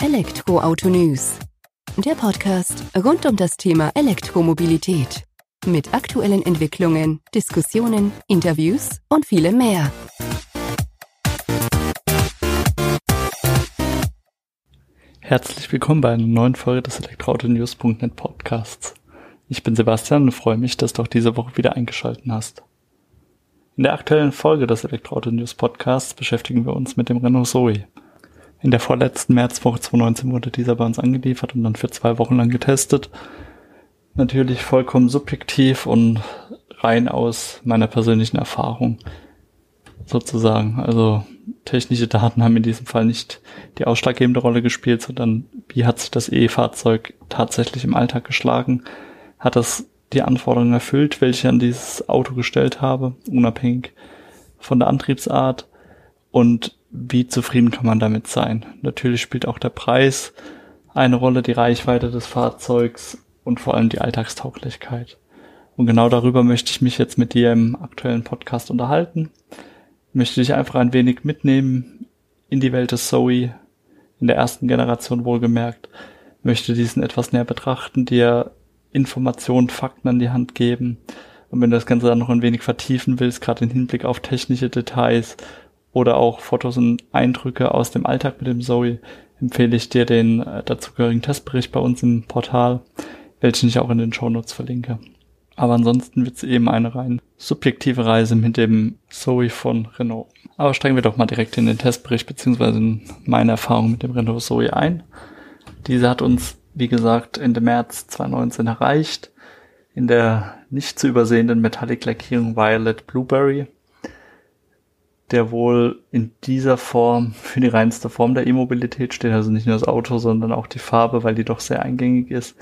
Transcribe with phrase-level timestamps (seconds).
[0.00, 1.40] Elektroauto News.
[1.96, 5.24] Der Podcast rund um das Thema Elektromobilität.
[5.66, 9.90] Mit aktuellen Entwicklungen, Diskussionen, Interviews und vielem mehr.
[15.18, 18.94] Herzlich willkommen bei einer neuen Folge des Elektroauto-News.net Podcasts.
[19.48, 22.62] Ich bin Sebastian und freue mich, dass du auch diese Woche wieder eingeschaltet hast.
[23.76, 27.88] In der aktuellen Folge des Elektroauto News Podcasts beschäftigen wir uns mit dem Renault Zoe.
[28.60, 32.36] In der vorletzten Märzwoche 2019 wurde dieser bei uns angeliefert und dann für zwei Wochen
[32.36, 33.10] lang getestet.
[34.14, 36.20] Natürlich vollkommen subjektiv und
[36.78, 38.98] rein aus meiner persönlichen Erfahrung
[40.06, 40.80] sozusagen.
[40.80, 41.24] Also
[41.64, 43.40] technische Daten haben in diesem Fall nicht
[43.78, 48.82] die ausschlaggebende Rolle gespielt, sondern wie hat sich das E-Fahrzeug tatsächlich im Alltag geschlagen?
[49.38, 53.92] Hat das die Anforderungen erfüllt, welche ich an dieses Auto gestellt habe, unabhängig
[54.58, 55.68] von der Antriebsart
[56.30, 58.64] und wie zufrieden kann man damit sein.
[58.82, 60.32] Natürlich spielt auch der Preis
[60.94, 65.18] eine Rolle, die Reichweite des Fahrzeugs und vor allem die Alltagstauglichkeit.
[65.76, 69.30] Und genau darüber möchte ich mich jetzt mit dir im aktuellen Podcast unterhalten.
[70.12, 72.06] Möchte dich einfach ein wenig mitnehmen
[72.48, 73.54] in die Welt des Zoe,
[74.20, 75.88] in der ersten Generation wohlgemerkt,
[76.42, 78.52] möchte diesen etwas näher betrachten, dir
[78.90, 80.98] Informationen, Fakten an die Hand geben.
[81.50, 84.20] Und wenn du das Ganze dann noch ein wenig vertiefen willst, gerade im Hinblick auf
[84.20, 85.36] technische Details
[85.92, 88.98] oder auch Fotos und Eindrücke aus dem Alltag mit dem Zoe,
[89.40, 92.80] empfehle ich dir den äh, dazugehörigen Testbericht bei uns im Portal,
[93.40, 94.98] welchen ich auch in den Shownotes verlinke.
[95.56, 100.28] Aber ansonsten wird es eben eine rein subjektive Reise mit dem Zoe von Renault.
[100.56, 104.12] Aber steigen wir doch mal direkt in den Testbericht beziehungsweise in meine Erfahrung mit dem
[104.12, 105.02] Renault Zoe ein.
[105.86, 109.32] Diese hat uns wie gesagt, Ende März 2019 erreicht.
[109.94, 113.66] In der nicht zu übersehenden Metallic-Lackierung Violet Blueberry,
[115.30, 119.74] der wohl in dieser Form für die reinste Form der E-Mobilität steht, also nicht nur
[119.74, 122.56] das Auto, sondern auch die Farbe, weil die doch sehr eingängig ist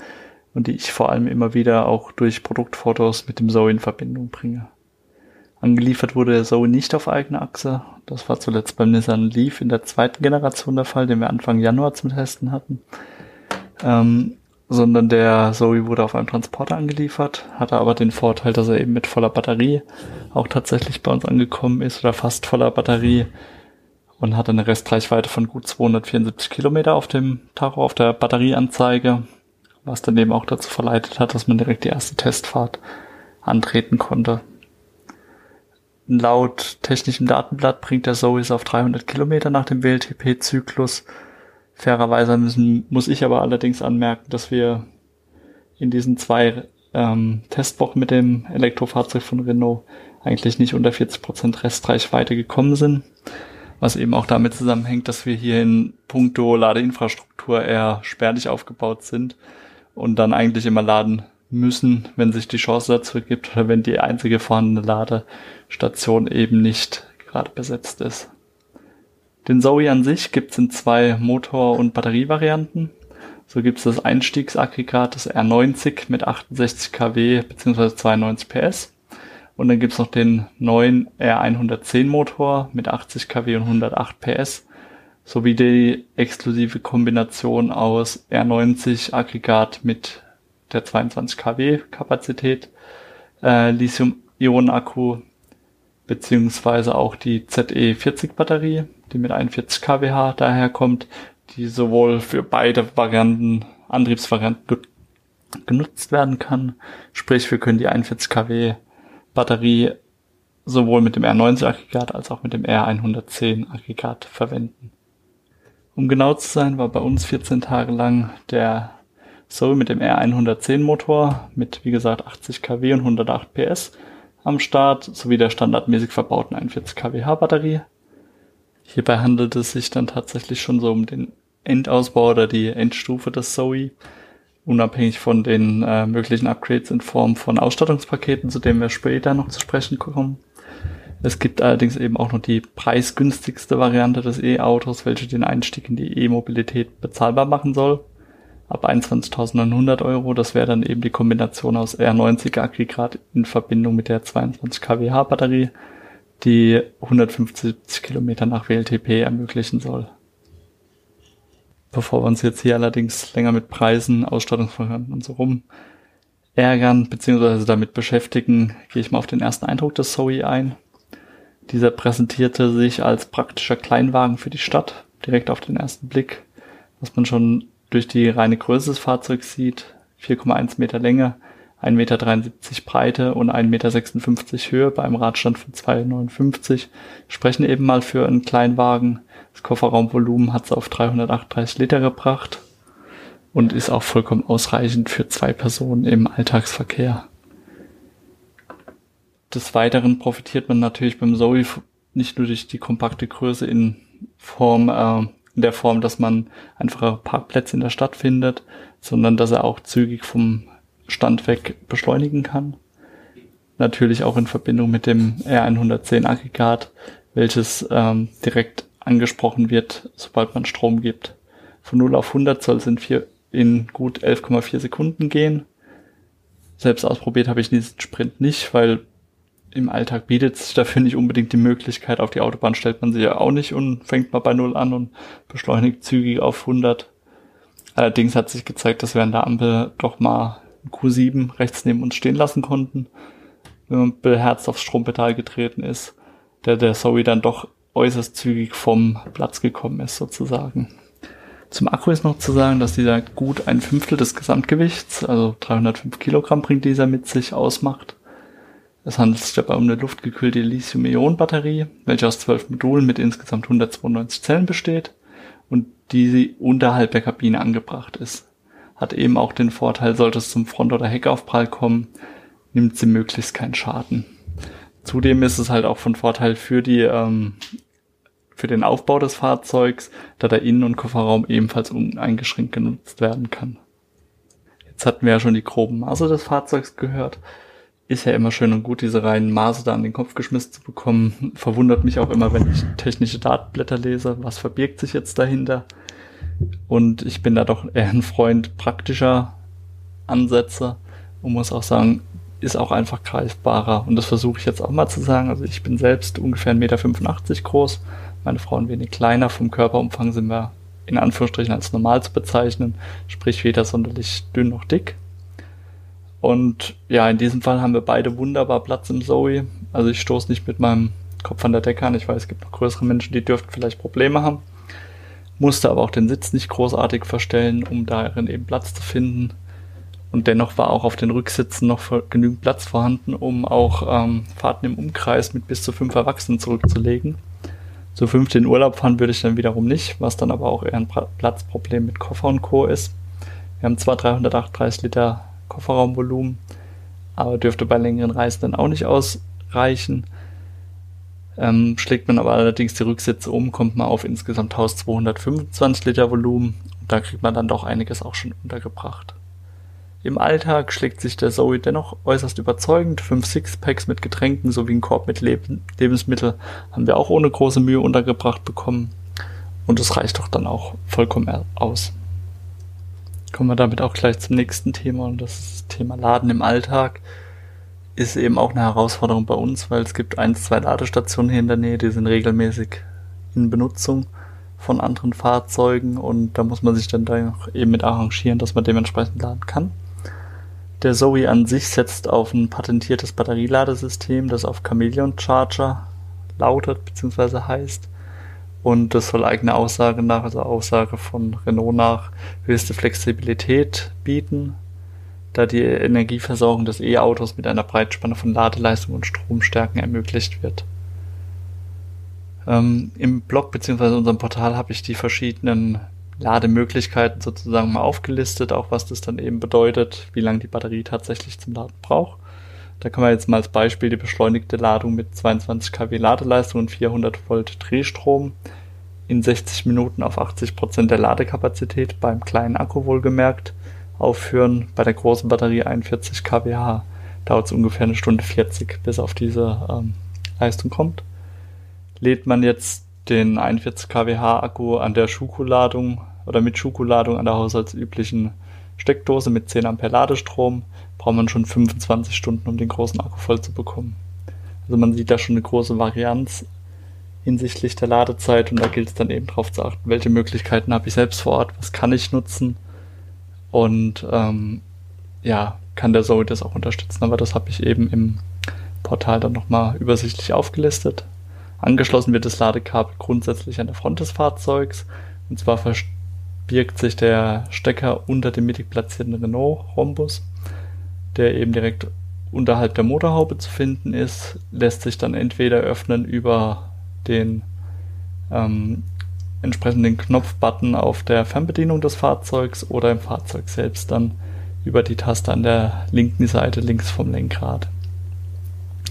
[0.53, 4.29] und die ich vor allem immer wieder auch durch Produktfotos mit dem Zoe in Verbindung
[4.29, 4.67] bringe.
[5.59, 7.81] Angeliefert wurde der Zoe nicht auf eigene Achse.
[8.05, 11.59] Das war zuletzt beim Nissan Leaf in der zweiten Generation der Fall, den wir Anfang
[11.59, 12.81] Januar zum Testen hatten
[13.83, 14.36] ähm,
[14.69, 18.93] sondern der Zoe wurde auf einem Transporter angeliefert, hatte aber den Vorteil, dass er eben
[18.93, 19.81] mit voller Batterie
[20.33, 23.25] auch tatsächlich bei uns angekommen ist oder fast voller Batterie
[24.19, 29.23] und hatte eine Restreichweite von gut 274 Kilometer auf dem Tacho, auf der Batterieanzeige,
[29.85, 32.79] was dann eben auch dazu verleitet hat, dass man direkt die erste Testfahrt
[33.41, 34.41] antreten konnte.
[36.07, 41.05] Laut technischem Datenblatt bringt der Zoe es auf 300 Kilometer nach dem WLTP-Zyklus
[41.77, 44.87] Fairerweise müssen, muss ich aber allerdings anmerken, dass wir
[45.77, 49.83] in diesen zwei ähm, Testwochen mit dem Elektrofahrzeug von Renault
[50.23, 53.03] eigentlich nicht unter 40% Restreichweite gekommen sind.
[53.79, 59.35] Was eben auch damit zusammenhängt, dass wir hier in puncto Ladeinfrastruktur eher spärlich aufgebaut sind
[59.93, 61.21] und dann eigentlich immer laden
[61.51, 67.05] müssen, wenn sich die Chance dazu gibt oder wenn die einzige vorhandene Ladestation eben nicht
[67.29, 68.31] gerade besetzt ist.
[69.47, 72.89] Den Zoe an sich gibt es in zwei Motor- und Batterievarianten.
[73.47, 77.95] So gibt es das Einstiegsaggregat, das R90 mit 68 kW bzw.
[77.95, 78.93] 92 PS.
[79.55, 84.65] Und dann gibt es noch den neuen R110 Motor mit 80 kW und 108 PS
[85.23, 90.23] sowie die exklusive Kombination aus R90 Aggregat mit
[90.73, 92.69] der 22 kW Kapazität,
[93.41, 95.19] äh, Lithium-Ionen-Akku
[96.05, 101.07] beziehungsweise auch die ZE40 Batterie die mit 41 kWh daherkommt,
[101.55, 104.79] die sowohl für beide Varianten, Antriebsvarianten
[105.65, 106.75] genutzt werden kann.
[107.13, 108.75] Sprich, wir können die 41 kW
[109.33, 109.91] Batterie
[110.65, 114.91] sowohl mit dem R90 Aggregat als auch mit dem R110 Aggregat verwenden.
[115.95, 118.91] Um genau zu sein, war bei uns 14 Tage lang der
[119.47, 123.93] Zoe mit dem R110 Motor mit, wie gesagt, 80 kW und 108 PS
[124.43, 127.81] am Start sowie der standardmäßig verbauten 41 kWh Batterie
[128.89, 131.33] Hierbei handelt es sich dann tatsächlich schon so um den
[131.65, 133.91] Endausbau oder die Endstufe des Zoe,
[134.65, 139.49] unabhängig von den äh, möglichen Upgrades in Form von Ausstattungspaketen, zu denen wir später noch
[139.49, 140.37] zu sprechen kommen.
[141.21, 145.97] Es gibt allerdings eben auch noch die preisgünstigste Variante des E-Autos, welche den Einstieg in
[145.97, 147.99] die E-Mobilität bezahlbar machen soll.
[148.69, 154.07] Ab 21.900 Euro, das wäre dann eben die Kombination aus R90 Aggregat in Verbindung mit
[154.07, 155.71] der 22 kWh Batterie
[156.43, 160.09] die 150 Kilometer nach WLTP ermöglichen soll.
[161.91, 165.63] Bevor wir uns jetzt hier allerdings länger mit Preisen, Ausstattungsvarianten und so rum
[166.55, 167.65] ärgern bzw.
[167.65, 170.75] damit beschäftigen, gehe ich mal auf den ersten Eindruck des Zoe ein.
[171.71, 176.43] Dieser präsentierte sich als praktischer Kleinwagen für die Stadt, direkt auf den ersten Blick.
[176.99, 181.35] Was man schon durch die reine Größe des Fahrzeugs sieht, 4,1 Meter Länge,
[181.81, 182.17] 1,73 Meter
[182.85, 186.87] Breite und 1,56 Meter Höhe bei einem Radstand von 2,59
[187.27, 189.21] sprechen eben mal für einen Kleinwagen.
[189.53, 192.59] Das Kofferraumvolumen hat es auf 338 Liter gebracht
[193.53, 197.27] und ist auch vollkommen ausreichend für zwei Personen im Alltagsverkehr.
[199.53, 201.63] Des Weiteren profitiert man natürlich beim Zoe
[202.13, 203.97] nicht nur durch die kompakte Größe in
[204.37, 208.63] Form, äh, in der Form, dass man einfache Parkplätze in der Stadt findet,
[208.99, 210.63] sondern dass er auch zügig vom
[211.07, 212.75] Stand weg beschleunigen kann.
[213.77, 216.91] Natürlich auch in Verbindung mit dem R110 Aggregat,
[217.33, 221.35] welches ähm, direkt angesprochen wird, sobald man Strom gibt.
[221.81, 225.65] Von 0 auf 100 soll es in, vier, in gut 11,4 Sekunden gehen.
[226.77, 229.01] Selbst ausprobiert habe ich diesen Sprint nicht, weil
[229.71, 232.19] im Alltag bietet sich dafür nicht unbedingt die Möglichkeit.
[232.19, 234.93] Auf die Autobahn stellt man sich ja auch nicht und fängt mal bei 0 an
[234.93, 235.11] und
[235.47, 237.09] beschleunigt zügig auf 100.
[237.95, 242.15] Allerdings hat sich gezeigt, dass wir an der Ampel doch mal Q7 rechts neben uns
[242.15, 243.07] stehen lassen konnten,
[243.89, 246.15] wenn man beherzt aufs Strompedal getreten ist,
[246.65, 250.89] der der Zoe dann doch äußerst zügig vom Platz gekommen ist sozusagen.
[251.69, 256.19] Zum Akku ist noch zu sagen, dass dieser gut ein Fünftel des Gesamtgewichts, also 305
[256.19, 258.15] Kilogramm bringt dieser mit sich, ausmacht.
[259.03, 264.41] Es handelt sich dabei um eine luftgekühlte Lithium-Ionen-Batterie, welche aus zwölf Modulen mit insgesamt 192
[264.41, 265.13] Zellen besteht
[265.69, 268.47] und die unterhalb der Kabine angebracht ist
[268.97, 272.07] hat eben auch den Vorteil, sollte es zum Front- oder Heckaufprall kommen,
[272.73, 274.25] nimmt sie möglichst keinen Schaden.
[275.03, 277.53] Zudem ist es halt auch von Vorteil für die ähm,
[278.57, 280.09] für den Aufbau des Fahrzeugs,
[280.39, 283.77] da der Innen- und Kofferraum ebenfalls uneingeschränkt genutzt werden kann.
[284.87, 287.39] Jetzt hatten wir ja schon die groben Maße des Fahrzeugs gehört.
[288.07, 290.81] Ist ja immer schön und gut, diese reinen Maße da an den Kopf geschmissen zu
[290.81, 291.51] bekommen.
[291.53, 294.37] Verwundert mich auch immer, wenn ich technische Datenblätter lese.
[294.41, 295.85] Was verbirgt sich jetzt dahinter?
[296.87, 299.53] Und ich bin da doch eher ein Freund praktischer
[300.25, 300.97] Ansätze
[301.41, 302.21] und muss auch sagen,
[302.59, 304.05] ist auch einfach greifbarer.
[304.07, 305.49] Und das versuche ich jetzt auch mal zu sagen.
[305.49, 308.01] Also ich bin selbst ungefähr 1,85 Meter groß.
[308.43, 309.49] Meine Frau ein wenig kleiner.
[309.49, 310.71] Vom Körperumfang sind wir
[311.05, 312.95] in Anführungsstrichen als normal zu bezeichnen.
[313.27, 315.15] Sprich weder sonderlich dünn noch dick.
[316.41, 319.65] Und ja, in diesem Fall haben wir beide wunderbar Platz im Zoe.
[319.93, 321.11] Also ich stoße nicht mit meinem
[321.43, 322.15] Kopf an der Decke an.
[322.15, 324.59] Ich weiß, es gibt noch größere Menschen, die dürften vielleicht Probleme haben
[325.59, 329.53] musste aber auch den Sitz nicht großartig verstellen, um darin eben Platz zu finden.
[330.31, 334.85] Und dennoch war auch auf den Rücksitzen noch genügend Platz vorhanden, um auch ähm, Fahrten
[334.85, 337.35] im Umkreis mit bis zu fünf Erwachsenen zurückzulegen.
[338.13, 340.95] Zu fünf in Urlaub fahren würde ich dann wiederum nicht, was dann aber auch eher
[340.95, 341.07] ein
[341.37, 342.85] Platzproblem mit Koffer und Co.
[342.85, 343.13] ist.
[343.79, 346.57] Wir haben zwar 338 Liter Kofferraumvolumen,
[347.35, 350.25] aber dürfte bei längeren Reisen dann auch nicht ausreichen.
[351.57, 356.75] Ähm, schlägt man aber allerdings die Rücksitze um, kommt man auf insgesamt 1225 Liter Volumen.
[357.01, 359.33] Und da kriegt man dann doch einiges auch schon untergebracht.
[360.23, 363.21] Im Alltag schlägt sich der Zoe dennoch äußerst überzeugend.
[363.21, 365.61] Fünf Sixpacks mit Getränken sowie ein Korb mit Leb
[365.99, 366.55] Lebensmitteln
[366.91, 369.11] haben wir auch ohne große Mühe untergebracht bekommen.
[369.85, 372.11] Und es reicht doch dann auch vollkommen aus.
[373.53, 376.61] Kommen wir damit auch gleich zum nächsten Thema und das ist das Thema Laden im
[376.61, 377.21] Alltag
[378.17, 381.67] ist eben auch eine Herausforderung bei uns, weil es gibt ein, zwei Ladestationen hier in
[381.67, 383.03] der Nähe, die sind regelmäßig
[383.53, 384.25] in Benutzung
[384.75, 388.83] von anderen Fahrzeugen und da muss man sich dann da eben mit arrangieren, dass man
[388.83, 389.91] dementsprechend laden kann.
[391.03, 396.07] Der Zoe an sich setzt auf ein patentiertes Batterieladesystem, das auf Chameleon Charger
[396.57, 397.61] lautet bzw.
[397.67, 398.09] heißt.
[398.81, 402.31] Und das soll eigene Aussage nach, also Aussage von Renault nach,
[402.65, 404.73] höchste Flexibilität bieten,
[405.57, 410.85] da die Energieversorgung des E-Autos mit einer Breitspanne von Ladeleistung und Stromstärken ermöglicht wird.
[412.67, 414.15] Ähm, Im Blog bzw.
[414.15, 415.99] unserem Portal habe ich die verschiedenen
[416.39, 421.59] Lademöglichkeiten sozusagen mal aufgelistet, auch was das dann eben bedeutet, wie lange die Batterie tatsächlich
[421.59, 422.37] zum Laden braucht.
[422.99, 426.91] Da kann man jetzt mal als Beispiel die beschleunigte Ladung mit 22 kW Ladeleistung und
[426.91, 428.53] 400 Volt Drehstrom
[429.27, 433.73] in 60 Minuten auf 80 Prozent der Ladekapazität beim kleinen Akku wohlgemerkt
[434.19, 434.87] aufführen.
[434.95, 437.01] Bei der großen Batterie 41 kWh
[437.45, 440.13] dauert es ungefähr eine Stunde 40, bis auf diese ähm,
[440.59, 441.23] Leistung kommt.
[442.19, 447.55] Lädt man jetzt den 41 kWh Akku an der Schuko-Ladung oder mit Schuko-Ladung an der
[447.55, 448.51] haushaltsüblichen
[448.97, 450.83] Steckdose mit 10 Ampere Ladestrom,
[451.17, 454.15] braucht man schon 25 Stunden, um den großen Akku voll zu bekommen.
[454.83, 456.65] Also man sieht da schon eine große Varianz
[457.43, 461.07] hinsichtlich der Ladezeit und da gilt es dann eben darauf zu achten, welche Möglichkeiten habe
[461.07, 462.75] ich selbst vor Ort, was kann ich nutzen
[463.71, 464.81] und ähm,
[465.43, 468.39] ja, kann der Zoe das auch unterstützen, aber das habe ich eben im
[469.03, 471.25] Portal dann nochmal übersichtlich aufgelistet.
[471.79, 475.05] Angeschlossen wird das Ladekabel grundsätzlich an der Front des Fahrzeugs.
[475.49, 475.79] Und zwar
[476.67, 480.43] birgt sich der Stecker unter dem mittig platzierten Renault Rhombus,
[481.35, 482.07] der eben direkt
[482.51, 486.89] unterhalb der Motorhaube zu finden ist, lässt sich dann entweder öffnen über
[487.27, 487.61] den
[488.51, 489.03] ähm,
[489.61, 494.31] entsprechenden Knopfbutton auf der Fernbedienung des Fahrzeugs oder im Fahrzeug selbst dann
[494.85, 497.89] über die Taste an der linken Seite links vom Lenkrad.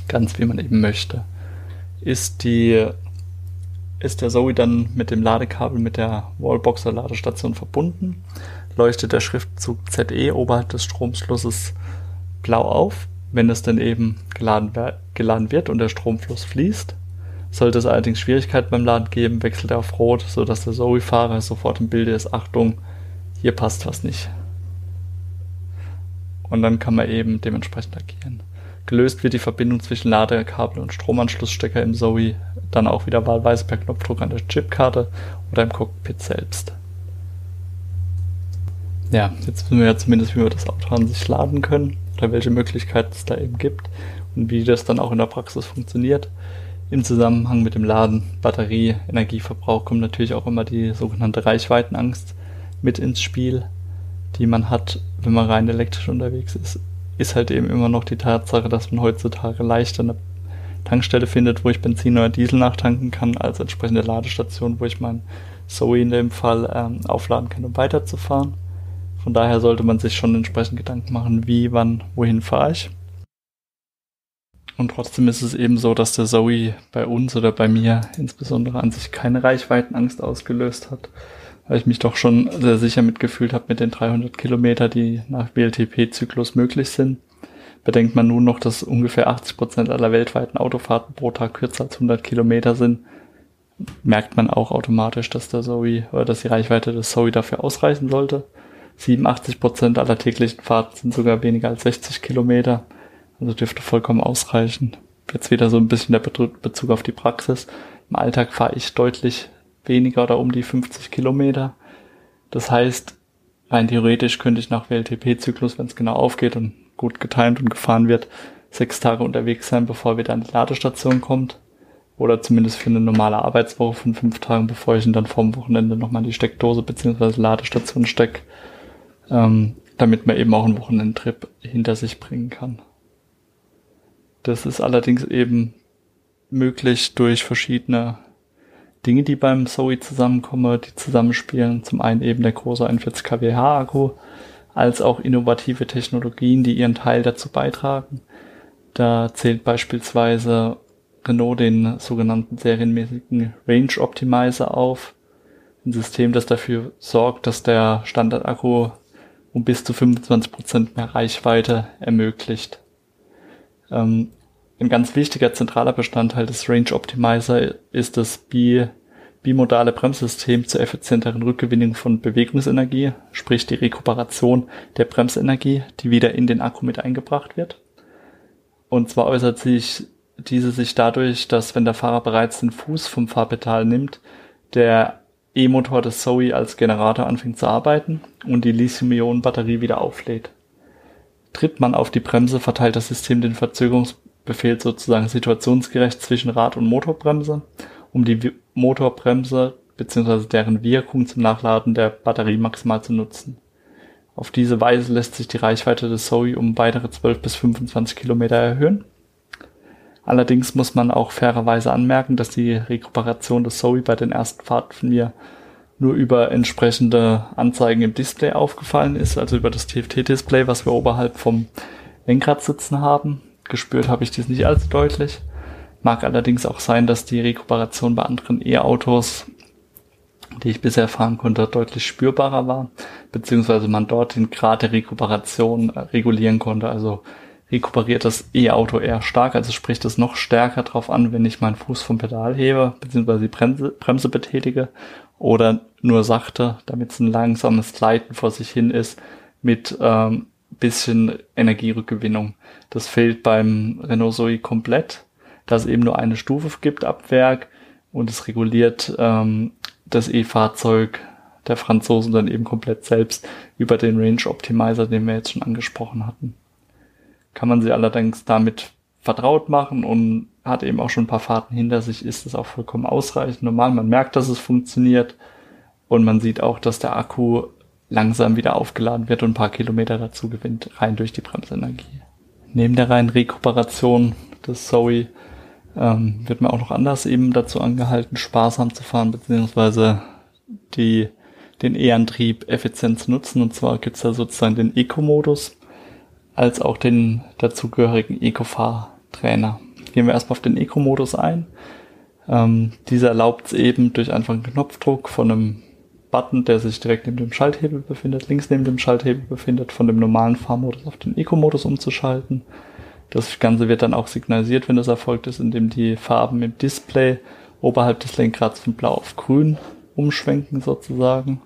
[0.08, 1.24] Ganz wie man eben möchte.
[2.00, 2.86] Ist die
[3.98, 8.22] ist der Zoe dann mit dem Ladekabel mit der Wallboxer Ladestation verbunden,
[8.76, 11.72] leuchtet der Schriftzug ZE oberhalb des Stromflusses
[12.42, 14.72] blau auf, wenn es dann eben geladen,
[15.14, 16.94] geladen wird und der Stromfluss fließt.
[17.56, 21.80] Sollte es allerdings Schwierigkeiten beim Laden geben, wechselt er auf Rot, sodass der Zoe-Fahrer sofort
[21.80, 22.76] im Bilde ist, Achtung,
[23.40, 24.28] hier passt was nicht.
[26.42, 28.42] Und dann kann man eben dementsprechend agieren.
[28.84, 32.34] Gelöst wird die Verbindung zwischen Ladekabel und Stromanschlussstecker im Zoe
[32.72, 35.08] dann auch wieder wahlweise per Knopfdruck an der Chipkarte
[35.50, 36.74] oder im Cockpit selbst.
[39.12, 42.32] Ja, jetzt wissen wir ja zumindest, wie wir das Auto an sich laden können oder
[42.32, 43.88] welche Möglichkeiten es da eben gibt
[44.34, 46.28] und wie das dann auch in der Praxis funktioniert.
[46.90, 52.34] Im Zusammenhang mit dem Laden, Batterie, Energieverbrauch kommt natürlich auch immer die sogenannte Reichweitenangst
[52.82, 53.64] mit ins Spiel,
[54.38, 56.80] die man hat, wenn man rein elektrisch unterwegs ist
[57.18, 60.16] ist halt eben immer noch die Tatsache, dass man heutzutage leichter eine
[60.84, 65.22] Tankstelle findet, wo ich Benzin oder Diesel nachtanken kann, als entsprechende Ladestation, wo ich mein
[65.66, 68.54] Zoe in dem Fall ähm, aufladen kann, um weiterzufahren.
[69.18, 72.90] Von daher sollte man sich schon entsprechend Gedanken machen, wie, wann, wohin fahre ich.
[74.76, 78.80] Und trotzdem ist es eben so, dass der Zoe bei uns oder bei mir insbesondere
[78.80, 81.08] an sich keine Reichweitenangst ausgelöst hat
[81.68, 85.48] weil ich mich doch schon sehr sicher mitgefühlt habe mit den 300 Kilometer, die nach
[85.54, 87.18] WLTP-Zyklus möglich sind.
[87.84, 91.94] Bedenkt man nun noch, dass ungefähr 80 Prozent aller weltweiten Autofahrten pro Tag kürzer als
[91.94, 93.00] 100 Kilometer sind,
[94.02, 98.08] merkt man auch automatisch, dass der Zoe oder dass die Reichweite des Zoe dafür ausreichen
[98.08, 98.44] sollte.
[98.96, 102.84] 87 Prozent aller täglichen Fahrten sind sogar weniger als 60 Kilometer,
[103.40, 104.96] also dürfte vollkommen ausreichen.
[105.32, 107.66] Jetzt wieder so ein bisschen der Bezug auf die Praxis.
[108.10, 109.48] Im Alltag fahre ich deutlich
[109.84, 111.74] weniger oder um die 50 Kilometer.
[112.50, 113.16] Das heißt,
[113.70, 118.08] rein theoretisch könnte ich nach WLTP-Zyklus, wenn es genau aufgeht und gut getimt und gefahren
[118.08, 118.28] wird,
[118.70, 121.58] sechs Tage unterwegs sein, bevor wieder an die Ladestation kommt.
[122.18, 125.96] Oder zumindest für eine normale Arbeitswoche von fünf Tagen, bevor ich ihn dann vorm Wochenende
[125.96, 127.38] nochmal in die Steckdose bzw.
[127.40, 128.42] Ladestation steck,
[129.28, 132.78] ähm, damit man eben auch einen Wochenendtrip hinter sich bringen kann.
[134.46, 135.74] Das ist allerdings eben
[136.50, 138.18] möglich durch verschiedene
[139.04, 141.82] Dinge, die beim Zoe zusammenkommen, die zusammenspielen.
[141.82, 144.10] Zum einen eben der große 41 kWh Akku,
[144.72, 148.20] als auch innovative Technologien, die ihren Teil dazu beitragen.
[148.94, 150.76] Da zählt beispielsweise
[151.26, 155.16] Renault den sogenannten serienmäßigen Range Optimizer auf.
[155.84, 158.90] Ein System, das dafür sorgt, dass der Standardakku
[159.52, 162.78] um bis zu 25 Prozent mehr Reichweite ermöglicht.
[163.90, 164.30] Ähm,
[164.78, 168.86] ein ganz wichtiger zentraler Bestandteil des Range Optimizer ist das bi
[169.42, 176.48] bimodale Bremssystem zur effizienteren Rückgewinnung von Bewegungsenergie, sprich die Rekuperation der Bremsenergie, die wieder in
[176.48, 177.80] den Akku mit eingebracht wird.
[178.88, 183.28] Und zwar äußert sich diese sich dadurch, dass wenn der Fahrer bereits den Fuß vom
[183.28, 184.20] Fahrpedal nimmt,
[184.74, 185.20] der
[185.54, 190.50] E-Motor des Zoe als Generator anfängt zu arbeiten und die Lithium-Ionen-Batterie wieder auflädt.
[191.52, 194.16] Tritt man auf die Bremse, verteilt das System den Verzögerungs
[194.46, 197.62] befehlt sozusagen situationsgerecht zwischen Rad- und Motorbremse,
[198.12, 200.46] um die Motorbremse bzw.
[200.46, 203.58] deren Wirkung zum Nachladen der Batterie maximal zu nutzen.
[204.34, 208.56] Auf diese Weise lässt sich die Reichweite des Zoe um weitere 12 bis 25 Kilometer
[208.56, 209.04] erhöhen.
[210.24, 214.92] Allerdings muss man auch fairerweise anmerken, dass die Rekuperation des Zoe bei den ersten Fahrten
[214.92, 215.32] von mir
[215.98, 221.38] nur über entsprechende Anzeigen im Display aufgefallen ist, also über das TFT-Display, was wir oberhalb
[221.38, 221.66] vom
[222.26, 223.40] Lenkrad sitzen haben.
[223.68, 225.40] Gespürt habe ich dies nicht allzu deutlich.
[226.02, 229.46] Mag allerdings auch sein, dass die Rekuperation bei anderen E-Autos,
[230.62, 232.90] die ich bisher fahren konnte, deutlich spürbarer war,
[233.32, 236.88] beziehungsweise man dort den Grad der Rekuperation äh, regulieren konnte.
[236.88, 237.22] Also
[237.70, 241.74] rekuperiert das E-Auto eher stark, also spricht es noch stärker drauf an, wenn ich meinen
[241.74, 244.88] Fuß vom Pedal hebe, beziehungsweise die Bremse, Bremse betätige,
[245.38, 249.20] oder nur sachte, damit es ein langsames Gleiten vor sich hin ist,
[249.62, 252.54] mit ähm, bisschen Energierückgewinnung.
[252.90, 255.24] Das fehlt beim Renault Zoe komplett,
[255.66, 257.68] da es eben nur eine Stufe gibt ab Werk
[258.12, 259.72] und es reguliert ähm,
[260.04, 261.20] das E-Fahrzeug
[261.66, 263.46] der Franzosen dann eben komplett selbst
[263.76, 266.54] über den Range Optimizer, den wir jetzt schon angesprochen hatten.
[267.54, 271.74] Kann man sie allerdings damit vertraut machen und hat eben auch schon ein paar Fahrten
[271.74, 273.62] hinter sich, ist es auch vollkommen ausreichend.
[273.62, 275.34] Normal, man merkt, dass es funktioniert.
[276.08, 277.64] Und man sieht auch, dass der Akku
[278.08, 282.22] langsam wieder aufgeladen wird und ein paar Kilometer dazu gewinnt, rein durch die Bremsenergie.
[282.72, 284.34] Neben der reinen Rekuperation
[284.66, 285.28] des Zoe
[285.96, 290.22] ähm, wird man auch noch anders eben dazu angehalten, sparsam zu fahren, beziehungsweise
[290.94, 291.28] die,
[291.82, 293.62] den E-Antrieb effizient zu nutzen.
[293.62, 295.76] Und zwar gibt's da sozusagen den Eco-Modus
[296.54, 299.80] als auch den dazugehörigen Eco-Fahrtrainer.
[300.12, 301.66] Gehen wir erstmal auf den Eco-Modus ein.
[302.48, 305.82] Ähm, dieser erlaubt es eben durch einfachen Knopfdruck von einem
[306.36, 310.18] Button, der sich direkt neben dem Schalthebel befindet, links neben dem Schalthebel befindet, von dem
[310.18, 312.60] normalen Fahrmodus auf den Eco-Modus umzuschalten.
[313.30, 317.38] Das Ganze wird dann auch signalisiert, wenn das erfolgt ist, indem die Farben im Display
[317.80, 319.78] oberhalb des Lenkrads von blau auf grün
[320.14, 321.62] umschwenken sozusagen.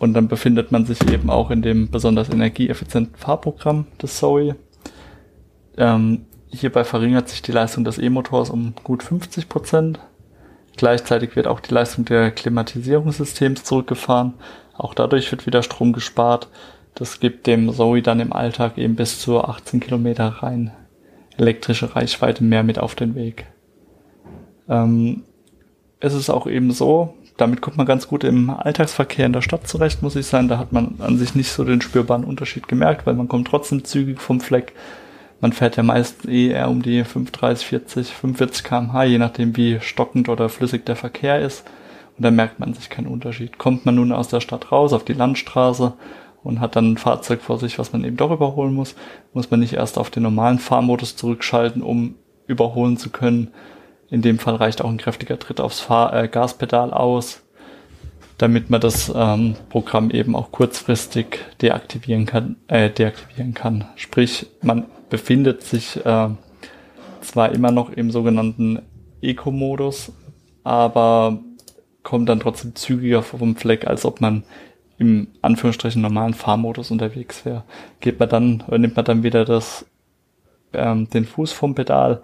[0.00, 4.56] Und dann befindet man sich eben auch in dem besonders energieeffizienten Fahrprogramm des Zoe.
[5.76, 10.00] Ähm, hierbei verringert sich die Leistung des E-Motors um gut 50 Prozent.
[10.80, 14.32] Gleichzeitig wird auch die Leistung der Klimatisierungssystems zurückgefahren.
[14.72, 16.48] Auch dadurch wird wieder Strom gespart.
[16.94, 20.72] Das gibt dem Zoe dann im Alltag eben bis zu 18 Kilometer rein
[21.36, 23.44] elektrische Reichweite mehr mit auf den Weg.
[24.70, 25.24] Ähm,
[26.00, 29.68] es ist auch eben so, damit kommt man ganz gut im Alltagsverkehr in der Stadt
[29.68, 30.48] zurecht, muss ich sagen.
[30.48, 33.84] Da hat man an sich nicht so den spürbaren Unterschied gemerkt, weil man kommt trotzdem
[33.84, 34.72] zügig vom Fleck.
[35.40, 39.80] Man fährt ja meist eh eher um die 35, 40, 45 kmh, je nachdem wie
[39.80, 41.64] stockend oder flüssig der Verkehr ist.
[42.16, 43.56] Und da merkt man sich keinen Unterschied.
[43.56, 45.94] Kommt man nun aus der Stadt raus auf die Landstraße
[46.42, 48.94] und hat dann ein Fahrzeug vor sich, was man eben doch überholen muss,
[49.32, 52.16] muss man nicht erst auf den normalen Fahrmodus zurückschalten, um
[52.46, 53.48] überholen zu können,
[54.10, 57.42] in dem Fall reicht auch ein kräftiger Tritt aufs Fahr äh, Gaspedal aus,
[58.38, 63.84] damit man das ähm, Programm eben auch kurzfristig deaktivieren kann, äh, deaktivieren kann.
[63.94, 66.28] Sprich, man befindet sich äh,
[67.20, 68.80] zwar immer noch im sogenannten
[69.20, 70.12] Eco-Modus,
[70.64, 71.38] aber
[72.02, 74.44] kommt dann trotzdem zügiger vom Fleck, als ob man
[74.98, 77.64] im Anführungsstrichen normalen Fahrmodus unterwegs wäre.
[78.00, 79.86] Geht man dann, nimmt man dann wieder das,
[80.72, 82.22] ähm, den Fuß vom Pedal,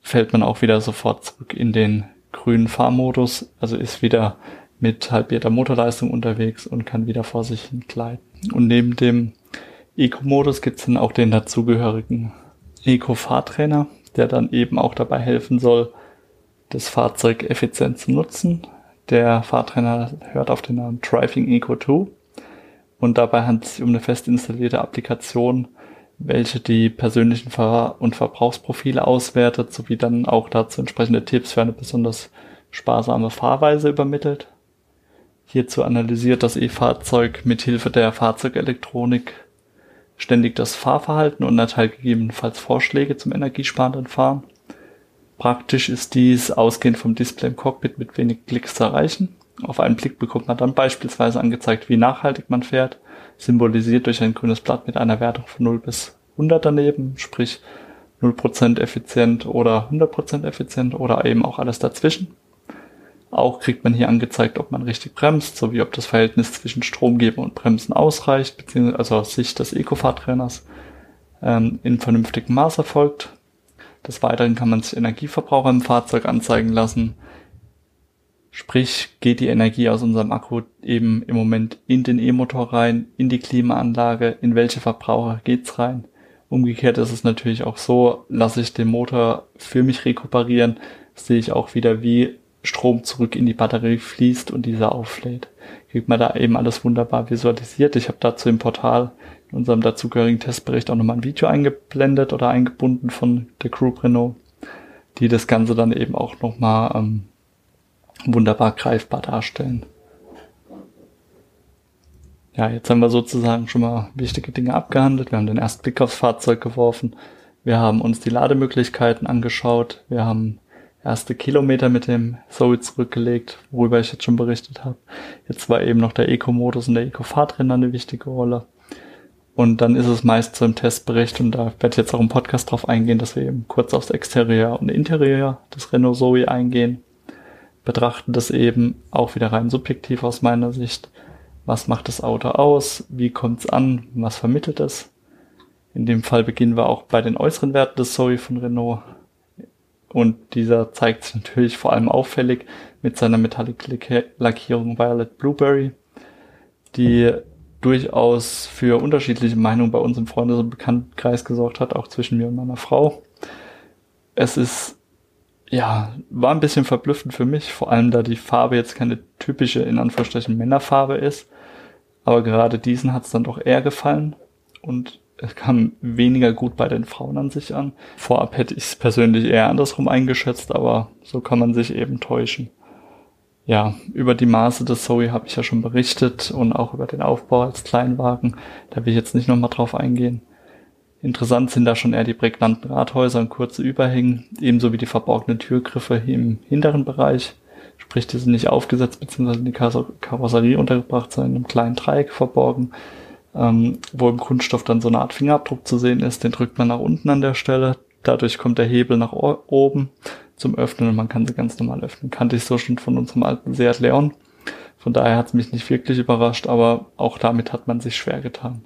[0.00, 4.36] fällt man auch wieder sofort zurück in den grünen Fahrmodus, also ist wieder
[4.80, 8.52] mit halbierter Motorleistung unterwegs und kann wieder vor sich hin gleiten.
[8.52, 9.32] Und neben dem
[9.96, 12.32] Eco-Modus gibt es dann auch den dazugehörigen
[12.84, 15.92] Eco-Fahrtrainer, der dann eben auch dabei helfen soll,
[16.70, 18.66] das Fahrzeug effizient zu nutzen.
[19.10, 22.10] Der Fahrtrainer hört auf den Namen Driving Eco 2
[22.98, 25.68] und dabei handelt es sich um eine fest installierte Applikation,
[26.18, 31.72] welche die persönlichen Fahr- und Verbrauchsprofile auswertet, sowie dann auch dazu entsprechende Tipps für eine
[31.72, 32.30] besonders
[32.70, 34.48] sparsame Fahrweise übermittelt.
[35.44, 39.34] Hierzu analysiert das E-Fahrzeug mit Hilfe der Fahrzeugelektronik
[40.22, 44.44] ständig das Fahrverhalten und erteilt gegebenenfalls Vorschläge zum energiesparenden Fahren.
[45.36, 49.34] Praktisch ist dies ausgehend vom Display im Cockpit mit wenig Klicks zu erreichen.
[49.64, 52.98] Auf einen Blick bekommt man dann beispielsweise angezeigt, wie nachhaltig man fährt,
[53.36, 57.60] symbolisiert durch ein grünes Blatt mit einer Wertung von 0 bis 100 daneben, sprich
[58.22, 62.28] 0% effizient oder 100% effizient oder eben auch alles dazwischen.
[63.32, 67.42] Auch kriegt man hier angezeigt, ob man richtig bremst, sowie ob das Verhältnis zwischen Stromgeber
[67.42, 70.64] und Bremsen ausreicht, beziehungsweise also aus Sicht des Eco-Fahrtrainers
[71.42, 73.30] ähm, in vernünftigem Maß erfolgt.
[74.06, 77.16] Des Weiteren kann man sich Energieverbrauch im Fahrzeug anzeigen lassen,
[78.54, 83.30] Sprich, geht die Energie aus unserem Akku eben im Moment in den E-Motor rein, in
[83.30, 86.04] die Klimaanlage, in welche Verbraucher geht's rein.
[86.50, 90.78] Umgekehrt ist es natürlich auch so, lasse ich den Motor für mich rekuperieren,
[91.14, 95.48] sehe ich auch wieder, wie Strom zurück in die Batterie fließt und dieser auflädt.
[95.90, 97.96] Kriegt man da eben alles wunderbar visualisiert.
[97.96, 99.12] Ich habe dazu im Portal
[99.50, 104.36] in unserem dazugehörigen Testbericht auch nochmal ein Video eingeblendet oder eingebunden von der Group Renault,
[105.18, 107.24] die das Ganze dann eben auch nochmal ähm,
[108.24, 109.84] wunderbar greifbar darstellen.
[112.54, 115.32] Ja, jetzt haben wir sozusagen schon mal wichtige Dinge abgehandelt.
[115.32, 117.16] Wir haben den ersten Blick aufs Fahrzeug geworfen.
[117.64, 120.04] Wir haben uns die Lademöglichkeiten angeschaut.
[120.08, 120.58] Wir haben
[121.04, 124.96] erste Kilometer mit dem Zoe zurückgelegt, worüber ich jetzt schon berichtet habe.
[125.48, 128.66] Jetzt war eben noch der Eco-Modus und der Eco-Fahrtrainer eine wichtige Rolle.
[129.54, 132.28] Und dann ist es meist so im Testbericht, und da werde ich jetzt auch im
[132.28, 137.02] Podcast drauf eingehen, dass wir eben kurz aufs Exterieur und Interieur des Renault Zoe eingehen
[137.84, 141.10] betrachten das eben auch wieder rein subjektiv aus meiner Sicht.
[141.64, 143.04] Was macht das Auto aus?
[143.08, 144.06] Wie kommt es an?
[144.14, 145.10] Was vermittelt es?
[145.94, 149.00] In dem Fall beginnen wir auch bei den äußeren Werten des Zoe von Renault.
[150.12, 152.66] Und dieser zeigt sich natürlich vor allem auffällig
[153.00, 155.92] mit seiner Metallic-Lackierung Violet Blueberry,
[156.96, 157.32] die
[157.80, 162.48] durchaus für unterschiedliche Meinungen bei uns im Freundes- und Bekanntenkreis gesorgt hat, auch zwischen mir
[162.48, 163.22] und meiner Frau.
[164.34, 164.98] Es ist
[165.72, 169.80] ja, war ein bisschen verblüffend für mich, vor allem da die Farbe jetzt keine typische,
[169.80, 171.48] in Anführungsstrichen, Männerfarbe ist.
[172.24, 174.36] Aber gerade diesen hat es dann doch eher gefallen
[174.82, 177.92] und es kam weniger gut bei den Frauen an sich an.
[178.16, 182.70] Vorab hätte ich es persönlich eher andersrum eingeschätzt, aber so kann man sich eben täuschen.
[183.66, 187.22] Ja, über die Maße des Zoe habe ich ja schon berichtet und auch über den
[187.22, 188.56] Aufbau als Kleinwagen.
[188.90, 190.42] Da will ich jetzt nicht nochmal drauf eingehen.
[191.22, 195.58] Interessant sind da schon eher die prägnanten Rathäuser und kurze Überhängen, ebenso wie die verborgenen
[195.58, 197.54] Türgriffe im hinteren Bereich.
[197.98, 199.58] Sprich, die sind nicht aufgesetzt bzw.
[199.58, 202.92] in die Karosserie untergebracht, sondern in einem kleinen Dreieck verborgen,
[203.54, 206.44] ähm, wo im Kunststoff dann so eine Art Fingerabdruck zu sehen ist.
[206.44, 207.96] Den drückt man nach unten an der Stelle.
[208.22, 210.10] Dadurch kommt der Hebel nach oben
[210.56, 212.30] zum Öffnen und man kann sie ganz normal öffnen.
[212.30, 214.34] Kannte ich so schon von unserem alten Seat Leon.
[214.96, 218.40] Von daher hat es mich nicht wirklich überrascht, aber auch damit hat man sich schwer
[218.40, 218.84] getan.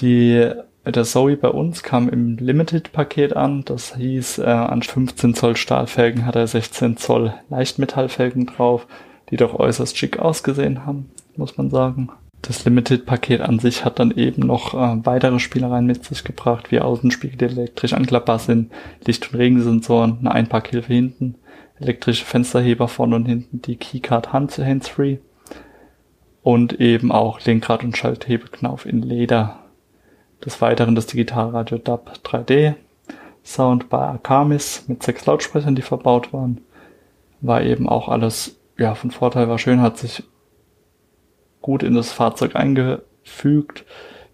[0.00, 0.50] Die,
[0.84, 3.64] der Zoe bei uns kam im Limited-Paket an.
[3.64, 8.86] Das hieß, äh, an 15 Zoll Stahlfelgen hat er 16 Zoll Leichtmetallfelgen drauf,
[9.30, 12.10] die doch äußerst schick ausgesehen haben, muss man sagen.
[12.42, 16.80] Das Limited-Paket an sich hat dann eben noch äh, weitere Spielereien mit sich gebracht, wie
[16.80, 18.72] Außenspiegel, die elektrisch anklappbar sind,
[19.06, 21.36] Licht- und Regensensoren, eine Einparkhilfe hinten,
[21.78, 25.18] elektrische Fensterheber vorne und hinten, die Keycard Hands-Free
[26.42, 29.60] und eben auch Lenkrad- und Schalthebeknauf in Leder
[30.44, 32.74] des Weiteren das Digitalradio DAB 3D,
[33.44, 36.60] Sound bei Akamis mit sechs Lautsprechern, die verbaut waren.
[37.40, 40.24] War eben auch alles, ja, von Vorteil, war schön, hat sich
[41.62, 43.84] gut in das Fahrzeug eingefügt.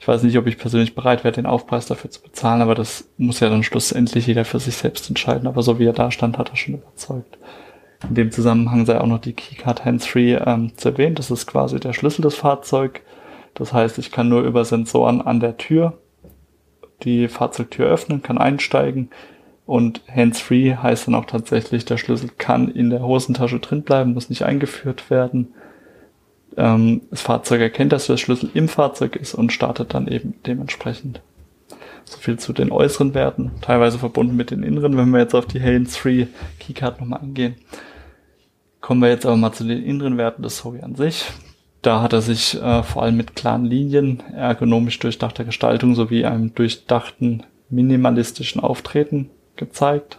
[0.01, 3.09] Ich weiß nicht, ob ich persönlich bereit wäre, den Aufpreis dafür zu bezahlen, aber das
[3.17, 5.47] muss ja dann schlussendlich jeder für sich selbst entscheiden.
[5.47, 7.39] Aber so wie er da stand, hat er schon überzeugt.
[8.09, 11.17] In dem Zusammenhang sei auch noch die Keycard Hands-Free ähm, zu erwähnen.
[11.17, 13.01] Das ist quasi der Schlüssel des Fahrzeugs
[13.59, 15.99] das heißt, ich kann nur über Sensoren an der Tür
[17.03, 19.11] die Fahrzeugtür öffnen, kann einsteigen
[19.67, 24.31] und hands-free heißt dann auch tatsächlich, der Schlüssel kann in der Hosentasche drin bleiben, muss
[24.31, 25.55] nicht eingeführt werden.
[26.59, 31.23] Ähm, das Fahrzeug erkennt, dass der Schlüssel im Fahrzeug ist und startet dann eben dementsprechend.
[32.05, 35.47] So viel zu den äußeren Werten, teilweise verbunden mit den inneren, wenn wir jetzt auf
[35.47, 36.27] die Hands-Free
[36.59, 37.57] Keycard nochmal eingehen.
[38.81, 41.27] Kommen wir jetzt aber mal zu den inneren Werten des Zoe an sich.
[41.83, 46.55] Da hat er sich äh, vor allem mit klaren Linien, ergonomisch durchdachter Gestaltung sowie einem
[46.55, 50.19] durchdachten minimalistischen Auftreten gezeigt.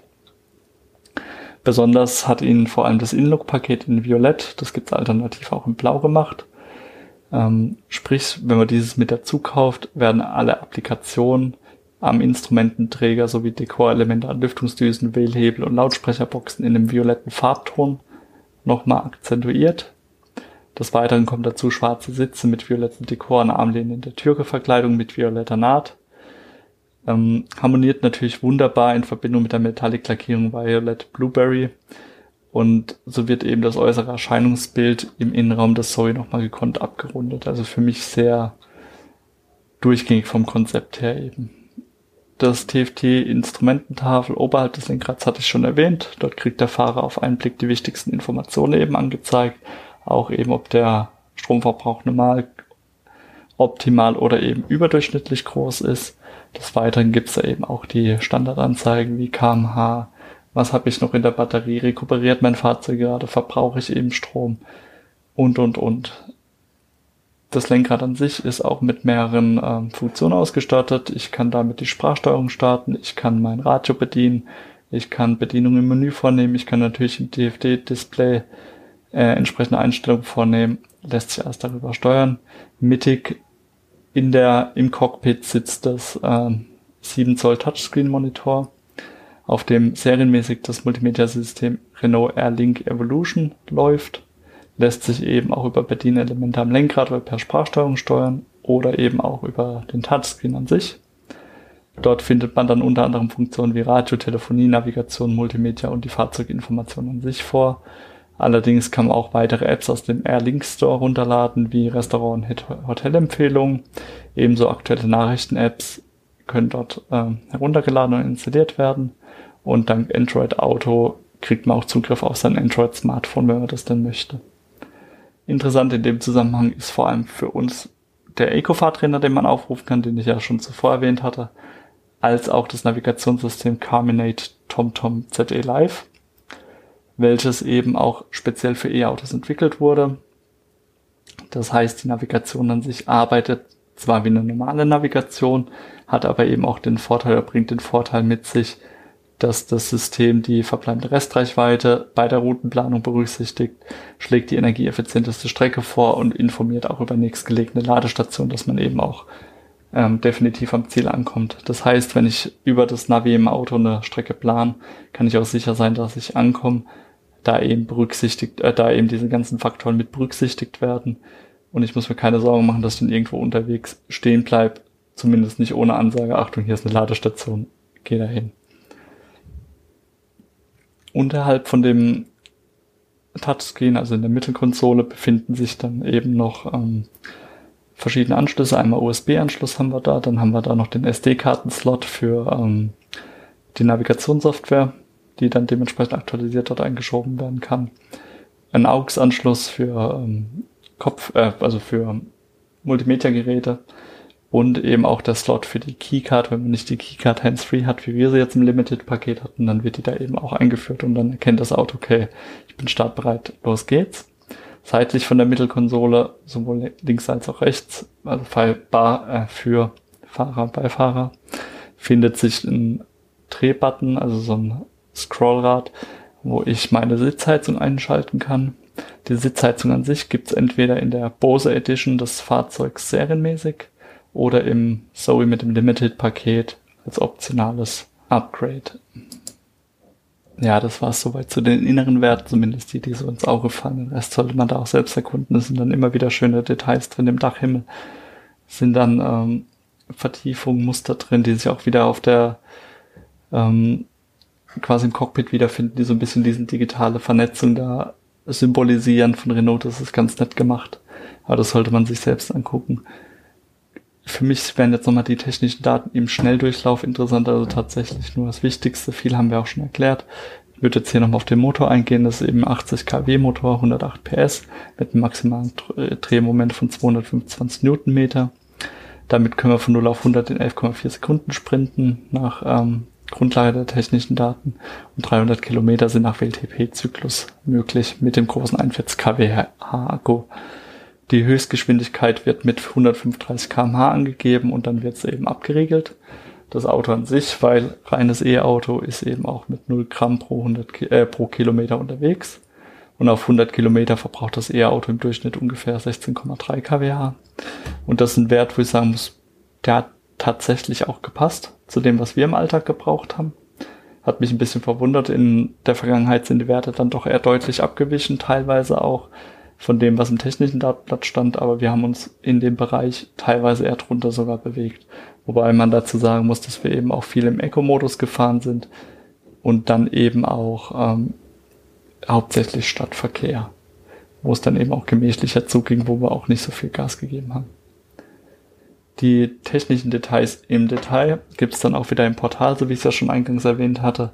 [1.64, 6.00] Besonders hat ihn vor allem das InLook-Paket in Violett, das gibt's alternativ auch in Blau
[6.00, 6.46] gemacht.
[7.32, 11.56] Ähm, sprich, wenn man dieses mit dazu kauft, werden alle Applikationen
[12.00, 18.00] am Instrumententräger sowie Dekorelemente an Lüftungsdüsen, Wählhebel und Lautsprecherboxen in dem violetten Farbton
[18.64, 19.94] nochmal akzentuiert.
[20.78, 25.18] Des Weiteren kommt dazu schwarze Sitze mit violetten Dekor an Armlehnen in der Türkeverkleidung mit
[25.18, 25.98] violetter Naht.
[27.10, 31.70] Ähm, harmoniert natürlich wunderbar in Verbindung mit der Metallic-Lackierung Violet Blueberry.
[32.52, 37.48] Und so wird eben das äußere Erscheinungsbild im Innenraum des Zoe nochmal gekonnt abgerundet.
[37.48, 38.56] Also für mich sehr
[39.82, 41.52] durchgängig vom Konzept her eben.
[42.38, 46.12] Das TFT-Instrumententafel oberhalb des Lenkrads hatte ich schon erwähnt.
[46.20, 49.60] Dort kriegt der Fahrer auf einen Blick die wichtigsten Informationen eben angezeigt
[50.10, 52.50] auch eben, ob der Stromverbrauch normal,
[53.58, 56.18] optimal oder eben überdurchschnittlich groß ist.
[56.58, 60.10] Des Weiteren gibt es da eben auch die Standardanzeigen wie kmh,
[60.54, 64.58] was habe ich noch in der Batterie, rekuperiert mein Fahrzeug gerade, verbrauche ich eben Strom?
[65.36, 66.26] Und und und.
[67.52, 71.10] Das Lenkrad an sich ist auch mit mehreren ähm, Funktionen ausgestattet.
[71.10, 74.48] Ich kann damit die Sprachsteuerung starten, ich kann mein Radio bedienen,
[74.92, 78.44] ich kann Bedienungen im Menü vornehmen, ich kann natürlich im DFD-Display
[79.12, 82.40] äh, entsprechende Einstellungen vornehmen, lässt sich alles darüber steuern.
[82.80, 83.40] Mittig
[84.14, 86.52] in der, im Cockpit sitzt das äh,
[87.02, 88.72] 7 Zoll Touchscreen Monitor,
[89.46, 94.24] auf dem serienmäßig das Multimedia-System Renault Airlink Evolution läuft,
[94.78, 99.44] lässt sich eben auch über Bedienelemente am Lenkrad oder per Sprachsteuerung steuern oder eben auch
[99.44, 101.00] über den Touchscreen an sich.
[102.02, 107.10] Dort findet man dann unter anderem Funktionen wie Radio, Telefonie, Navigation, Multimedia und die Fahrzeuginformation
[107.10, 107.82] an sich vor.
[108.40, 113.84] Allerdings kann man auch weitere Apps aus dem Airlink Store runterladen, wie Restaurant- und Hotelempfehlungen.
[114.34, 116.02] Ebenso aktuelle Nachrichten-Apps
[116.48, 119.12] können dort äh, heruntergeladen und installiert werden.
[119.66, 123.84] Und dank Android Auto kriegt man auch Zugriff auf sein Android Smartphone, wenn man das
[123.84, 124.40] denn möchte.
[125.46, 127.90] Interessant in dem Zusammenhang ist vor allem für uns
[128.38, 131.50] der Eco-Fahrtrainer, den man aufrufen kann, den ich ja schon zuvor erwähnt hatte,
[132.22, 136.06] als auch das Navigationssystem Carminate TomTom ZE Live
[137.20, 140.18] welches eben auch speziell für E-Autos entwickelt wurde.
[141.52, 145.68] Das heißt, die Navigation an sich arbeitet zwar wie eine normale Navigation,
[146.08, 148.78] hat aber eben auch den Vorteil, oder bringt den Vorteil mit sich,
[149.38, 153.76] dass das System die verbleibende Restreichweite bei der Routenplanung berücksichtigt,
[154.18, 159.26] schlägt die energieeffizienteste Strecke vor und informiert auch über nächstgelegene Ladestation, dass man eben auch
[159.94, 161.58] ähm, definitiv am Ziel ankommt.
[161.66, 164.76] Das heißt, wenn ich über das Navi im Auto eine Strecke plan,
[165.14, 166.84] kann ich auch sicher sein, dass ich ankomme,
[167.44, 171.18] da eben berücksichtigt, äh, da eben diese ganzen Faktoren mit berücksichtigt werden.
[171.72, 174.82] Und ich muss mir keine Sorgen machen, dass ich dann irgendwo unterwegs stehen bleib,
[175.16, 177.68] zumindest nicht ohne Ansage, Achtung, hier ist eine Ladestation,
[178.04, 178.52] geh dahin
[181.14, 182.26] unterhalb von dem
[183.40, 187.06] Touchscreen, also in der Mittelkonsole, befinden sich dann eben noch ähm,
[187.94, 188.78] verschiedene Anschlüsse.
[188.78, 192.92] Einmal USB-Anschluss haben wir da, dann haben wir da noch den SD-Karten-Slot für ähm,
[193.78, 194.94] die Navigationssoftware,
[195.40, 197.92] die dann dementsprechend aktualisiert dort eingeschoben werden kann.
[198.72, 200.66] Ein AUX-Anschluss für ähm,
[200.98, 202.22] Kopf, äh, also für
[202.84, 203.80] Multimedia-Geräte
[204.52, 208.08] und eben auch der Slot für die Keycard, wenn man nicht die Keycard hands-free hat,
[208.08, 211.16] wie wir sie jetzt im Limited-Paket hatten, dann wird die da eben auch eingeführt und
[211.16, 212.30] dann erkennt das Auto, okay,
[212.68, 214.28] ich bin startbereit, los geht's.
[214.84, 218.44] Seitlich von der Mittelkonsole, sowohl links als auch rechts, also
[218.90, 219.92] Bar, äh, für
[220.26, 221.32] Fahrer, Beifahrer,
[221.96, 223.04] findet sich ein
[223.50, 224.82] Drehbutton, also so ein
[225.20, 225.92] Scrollrad,
[226.44, 228.76] wo ich meine Sitzheizung einschalten kann.
[229.28, 233.86] Die Sitzheizung an sich gibt's entweder in der Bose Edition des Fahrzeugs serienmäßig
[234.34, 239.00] oder im Zoe mit dem Limited-Paket als optionales Upgrade.
[240.62, 243.70] Ja, das war es soweit zu den inneren Werten, zumindest die, die so ins Auge
[243.70, 244.10] fallen.
[244.10, 245.56] Den sollte man da auch selbst erkunden.
[245.56, 247.84] Es sind dann immer wieder schöne Details drin im Dachhimmel.
[248.68, 249.66] Es sind dann ähm,
[250.10, 252.60] Vertiefungen, Muster drin, die sich auch wieder auf der
[253.54, 254.06] ähm,
[254.82, 258.14] quasi im Cockpit wiederfinden, die so ein bisschen diese digitale Vernetzung da
[258.46, 259.86] symbolisieren von Renault.
[259.86, 261.00] Das ist ganz nett gemacht.
[261.46, 263.04] Aber das sollte man sich selbst angucken
[264.30, 268.64] für mich wären jetzt nochmal die technischen Daten im Schnelldurchlauf interessant, also tatsächlich nur das
[268.64, 269.12] Wichtigste.
[269.12, 270.26] Viel haben wir auch schon erklärt.
[270.76, 272.24] Ich würde jetzt hier nochmal auf den Motor eingehen.
[272.24, 274.64] Das ist eben 80 kW Motor, 108 PS
[274.98, 278.52] mit einem maximalen äh, Drehmoment von 225 Newtonmeter.
[279.28, 283.86] Damit können wir von 0 auf 100 in 11,4 Sekunden sprinten nach ähm, Grundlage der
[283.86, 284.76] technischen Daten
[285.16, 290.44] und 300 Kilometer sind nach WLTP-Zyklus möglich mit dem großen 41 kWh Akku.
[291.32, 296.16] Die Höchstgeschwindigkeit wird mit 135 kmh angegeben und dann wird es eben abgeriegelt.
[296.72, 301.12] Das Auto an sich, weil reines E-Auto ist eben auch mit 0 Gramm pro, 100,
[301.12, 302.62] äh, pro Kilometer unterwegs.
[303.18, 307.34] Und auf 100 Kilometer verbraucht das E-Auto im Durchschnitt ungefähr 16,3 kWh.
[308.08, 309.40] Und das ist ein Wert, wo ich sagen muss,
[309.86, 313.54] der hat tatsächlich auch gepasst zu dem, was wir im Alltag gebraucht haben.
[314.24, 315.30] Hat mich ein bisschen verwundert.
[315.30, 319.30] In der Vergangenheit sind die Werte dann doch eher deutlich abgewichen, teilweise auch
[319.78, 323.86] von dem, was im technischen Datenblatt stand, aber wir haben uns in dem Bereich teilweise
[323.86, 325.06] eher drunter sogar bewegt.
[325.46, 328.90] Wobei man dazu sagen muss, dass wir eben auch viel im Eco-Modus gefahren sind
[329.64, 331.34] und dann eben auch ähm,
[332.28, 333.70] hauptsächlich Stadtverkehr,
[334.44, 337.54] wo es dann eben auch gemächlicher zuging, wo wir auch nicht so viel Gas gegeben
[337.54, 337.66] haben.
[339.20, 343.00] Die technischen Details im Detail gibt es dann auch wieder im Portal, so wie ich
[343.00, 344.32] es ja schon eingangs erwähnt hatte.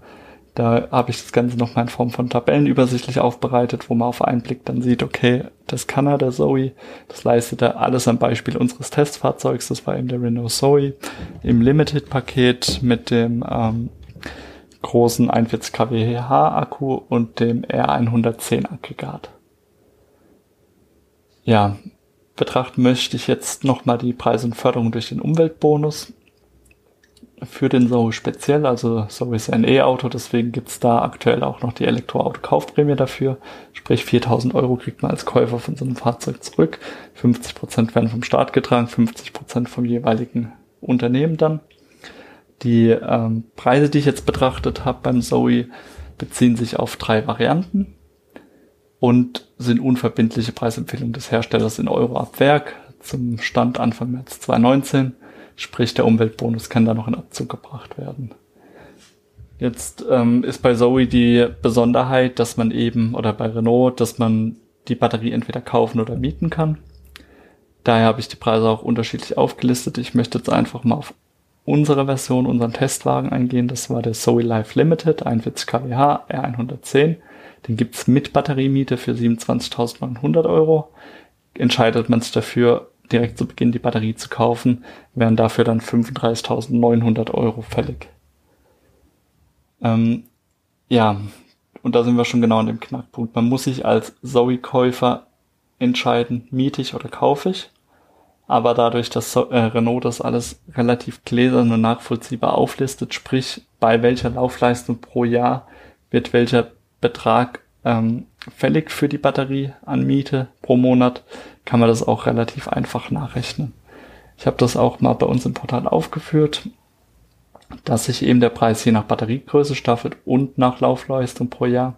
[0.54, 4.22] Da habe ich das Ganze nochmal in Form von Tabellen übersichtlich aufbereitet, wo man auf
[4.22, 6.72] einen Blick dann sieht, okay, das kann er, der Zoe,
[7.10, 10.94] das leistet er alles am Beispiel unseres Testfahrzeugs, das war eben der Renault Zoe,
[11.44, 13.90] im Limited-Paket mit dem ähm,
[14.82, 19.32] großen 41 kWh Akku und dem R110 Aggregat.
[21.44, 21.76] Ja,
[22.36, 26.14] betrachten möchte ich jetzt nochmal die Preis und Förderung durch den Umweltbonus
[27.44, 28.66] für den Zoe speziell.
[28.66, 33.38] Also Zoe ist ein E-Auto, deswegen gibt's da aktuell auch noch die Elektroauto-Kaufprämie dafür.
[33.74, 36.80] Sprich 4000 Euro kriegt man als Käufer von so einem Fahrzeug zurück.
[37.16, 41.60] 50 Prozent werden vom Staat getragen, 50 Prozent vom jeweiligen Unternehmen dann.
[42.64, 45.68] Die ähm, Preise, die ich jetzt betrachtet habe beim Zoe,
[46.18, 47.96] beziehen sich auf drei Varianten
[49.06, 55.14] und sind unverbindliche Preisempfehlungen des Herstellers in Euro ab Werk zum Stand Anfang März 2019
[55.56, 58.32] Sprich, der Umweltbonus kann da noch in Abzug gebracht werden.
[59.58, 64.58] Jetzt ähm, ist bei Zoe die Besonderheit, dass man eben, oder bei Renault, dass man
[64.90, 66.78] die Batterie entweder kaufen oder mieten kann.
[67.86, 69.98] Daher habe ich die Preise auch unterschiedlich aufgelistet.
[69.98, 71.14] Ich möchte jetzt einfach mal auf
[71.64, 73.70] unsere Version, unseren Testwagen eingehen.
[73.70, 77.16] Das war der Zoe Life Limited, 41 kWh, R110.
[77.68, 80.90] Den gibt's mit Batteriemiete für 27.900 Euro.
[81.54, 87.32] Entscheidet man sich dafür, direkt zu Beginn die Batterie zu kaufen, wären dafür dann 35.900
[87.32, 88.10] Euro fällig.
[89.82, 90.24] Ähm,
[90.90, 91.22] ja,
[91.82, 93.36] und da sind wir schon genau an dem Knackpunkt.
[93.36, 95.28] Man muss sich als Zoe-Käufer
[95.80, 97.70] entscheiden, miete ich oder kaufe ich.
[98.48, 104.30] Aber dadurch, dass äh, Renault das alles relativ gläsern und nachvollziehbar auflistet, sprich bei welcher
[104.30, 105.68] Laufleistung pro Jahr
[106.12, 106.72] wird welcher
[107.06, 108.26] Betrag ähm,
[108.58, 111.24] fällig für die Batterie an Miete pro Monat,
[111.66, 113.74] kann man das auch relativ einfach nachrechnen.
[114.40, 116.68] Ich habe das auch mal bei uns im Portal aufgeführt,
[117.84, 121.96] dass sich eben der Preis je nach Batteriegröße staffelt und nach Laufleistung pro Jahr.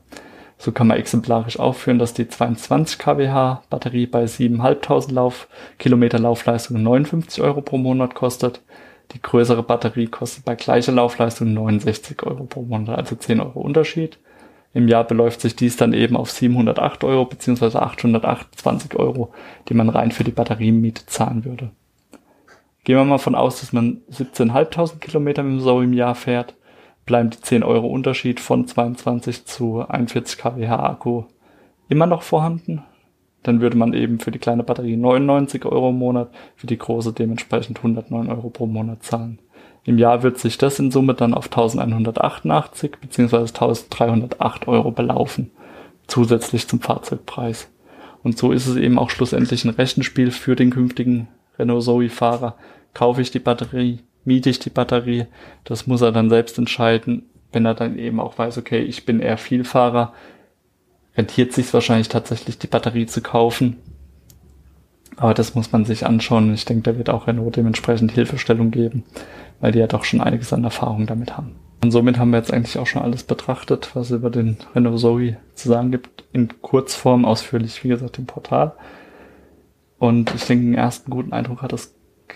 [0.57, 5.47] So kann man exemplarisch aufführen, dass die 22 kWh Batterie bei 7.500 Lauf,
[5.79, 8.61] Kilometer Laufleistung 59 Euro pro Monat kostet.
[9.13, 14.17] Die größere Batterie kostet bei gleicher Laufleistung 69 Euro pro Monat, also 10 Euro Unterschied.
[14.77, 17.79] Im Jahr beläuft sich dies dann eben auf 708 Euro bzw.
[17.79, 19.33] 828 Euro,
[19.67, 21.71] die man rein für die Batteriemiete zahlen würde.
[22.83, 26.53] Gehen wir mal von aus, dass man 17.500 Kilometer mit dem Zoe im Jahr fährt,
[27.07, 31.23] bleiben die 10 Euro Unterschied von 22 zu 41 kWh Akku
[31.89, 32.83] immer noch vorhanden.
[33.41, 37.13] Dann würde man eben für die kleine Batterie 99 Euro im Monat, für die große
[37.13, 39.39] dementsprechend 109 Euro pro Monat zahlen.
[39.87, 43.37] Im Jahr wird sich das in Summe dann auf 1188 bzw.
[43.37, 45.49] 1308 Euro belaufen,
[46.07, 47.69] zusätzlich zum Fahrzeugpreis.
[48.21, 52.57] Und so ist es eben auch schlussendlich ein Rechenspiel für den künftigen Renault Zoe-Fahrer,
[52.93, 55.27] kaufe ich die Batterie, miete ich die Batterie.
[55.63, 57.23] Das muss er dann selbst entscheiden,
[57.53, 60.11] wenn er dann eben auch weiß, okay, ich bin eher Vielfahrer,
[61.15, 63.77] rentiert sich wahrscheinlich tatsächlich die Batterie zu kaufen.
[65.15, 66.53] Aber das muss man sich anschauen.
[66.53, 69.05] Ich denke, da wird auch Renault dementsprechend Hilfestellung geben,
[69.59, 71.55] weil die ja doch schon einiges an Erfahrung damit haben.
[71.83, 75.37] Und somit haben wir jetzt eigentlich auch schon alles betrachtet, was über den Renault Zoe
[75.53, 76.23] zu sagen gibt.
[76.33, 78.73] In Kurzform ausführlich, wie gesagt, im Portal.
[79.99, 81.95] Und ich denke, einen ersten guten Eindruck hat es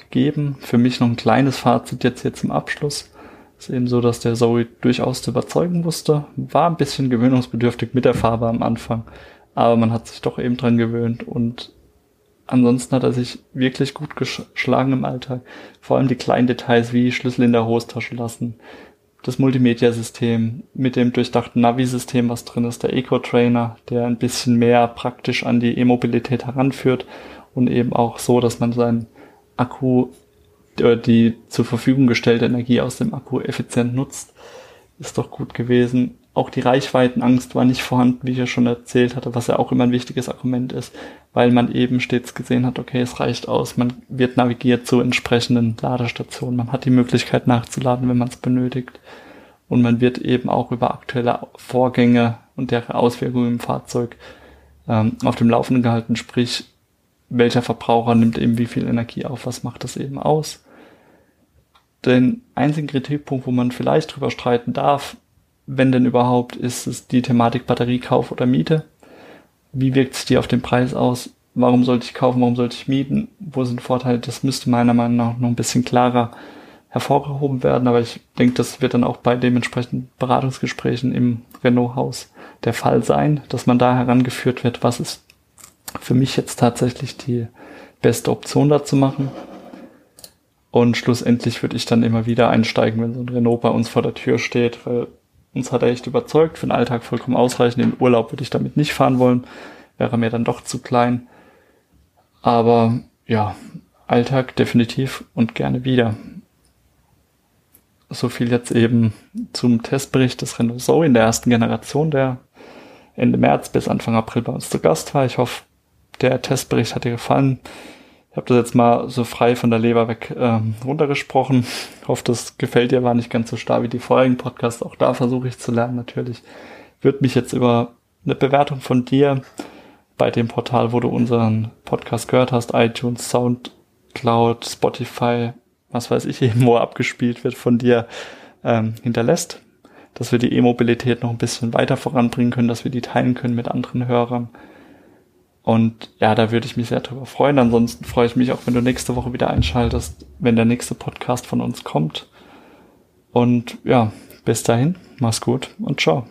[0.10, 0.58] geben.
[0.60, 3.10] Für mich noch ein kleines Fazit jetzt hier zum Abschluss.
[3.58, 6.26] Ist eben so, dass der Zoe durchaus zu überzeugen wusste.
[6.36, 9.04] War ein bisschen gewöhnungsbedürftig mit der Farbe am Anfang,
[9.54, 11.72] aber man hat sich doch eben dran gewöhnt und
[12.52, 15.42] ansonsten hat er sich wirklich gut geschlagen im Alltag.
[15.80, 18.56] Vor allem die kleinen Details wie Schlüssel in der Hostasche lassen,
[19.24, 24.88] das Multimedia-System mit dem durchdachten Navi-System, was drin ist, der Eco-Trainer, der ein bisschen mehr
[24.88, 27.06] praktisch an die E-Mobilität heranführt
[27.54, 29.08] und eben auch so, dass man seinen
[29.58, 30.08] Akku,
[30.80, 34.34] äh, die zur Verfügung gestellte Energie aus dem Akku effizient nutzt,
[35.00, 36.18] ist doch gut gewesen.
[36.34, 39.72] Auch die Reichweitenangst war nicht vorhanden, wie ich ja schon erzählt hatte, was ja auch
[39.74, 40.94] immer ein wichtiges Argument ist,
[41.34, 45.76] weil man eben stets gesehen hat, okay, es reicht aus, man wird navigiert zu entsprechenden
[45.82, 49.00] Ladestationen, man hat die Möglichkeit nachzuladen, wenn man es benötigt.
[49.68, 54.18] Und man wird eben auch über aktuelle Vorgänge und deren Auswirkungen im Fahrzeug
[54.88, 56.66] ähm, auf dem Laufenden gehalten, sprich
[57.30, 60.64] welcher Verbraucher nimmt eben wie viel Energie auf, was macht das eben aus.
[62.06, 65.16] Den einzigen Kritikpunkt, wo man vielleicht drüber streiten darf,
[65.66, 68.86] wenn denn überhaupt, ist es die Thematik Batteriekauf oder Miete.
[69.74, 71.30] Wie wirkt sich die auf den Preis aus?
[71.54, 72.42] Warum sollte ich kaufen?
[72.42, 73.28] Warum sollte ich mieten?
[73.40, 74.20] Wo sind Vorteile?
[74.20, 76.32] Das müsste meiner Meinung nach noch ein bisschen klarer
[76.90, 77.88] hervorgehoben werden.
[77.88, 82.32] Aber ich denke, das wird dann auch bei dementsprechenden Beratungsgesprächen im Renault-Haus
[82.64, 85.24] der Fall sein, dass man da herangeführt wird, was ist
[86.00, 87.48] für mich jetzt tatsächlich die
[88.02, 89.30] beste Option dazu machen.
[90.70, 94.02] Und schlussendlich würde ich dann immer wieder einsteigen, wenn so ein Renault bei uns vor
[94.02, 95.08] der Tür steht, weil
[95.54, 97.84] uns hat er echt überzeugt, für den Alltag vollkommen ausreichend.
[97.84, 99.46] In Urlaub würde ich damit nicht fahren wollen,
[99.98, 101.28] wäre mir dann doch zu klein.
[102.42, 103.56] Aber ja,
[104.08, 106.16] Alltag definitiv und gerne wieder.
[108.10, 109.14] So viel jetzt eben
[109.54, 112.38] zum Testbericht des Renault Zoe in der ersten Generation, der
[113.16, 115.26] Ende März bis Anfang April bei uns zu Gast war.
[115.26, 115.64] Ich hoffe,
[116.20, 117.60] der Testbericht hat dir gefallen.
[118.32, 121.66] Ich habe das jetzt mal so frei von der Leber weg ähm, runtergesprochen.
[122.02, 124.82] Ich hoffe, das gefällt dir, war nicht ganz so starr wie die vorherigen Podcasts.
[124.82, 126.42] Auch da versuche ich zu lernen natürlich.
[127.02, 127.92] Würde mich jetzt über
[128.24, 129.42] eine Bewertung von dir
[130.18, 135.52] bei dem Portal, wo du unseren Podcast gehört hast, iTunes, Soundcloud, Spotify,
[135.90, 138.08] was weiß ich eben, wo abgespielt wird, von dir
[138.64, 139.62] ähm, hinterlässt,
[140.14, 143.56] dass wir die E-Mobilität noch ein bisschen weiter voranbringen können, dass wir die teilen können
[143.56, 144.48] mit anderen Hörern.
[145.64, 147.60] Und ja, da würde ich mich sehr drüber freuen.
[147.60, 151.46] Ansonsten freue ich mich auch, wenn du nächste Woche wieder einschaltest, wenn der nächste Podcast
[151.46, 152.28] von uns kommt.
[153.32, 154.12] Und ja,
[154.44, 156.26] bis dahin, mach's gut und ciao.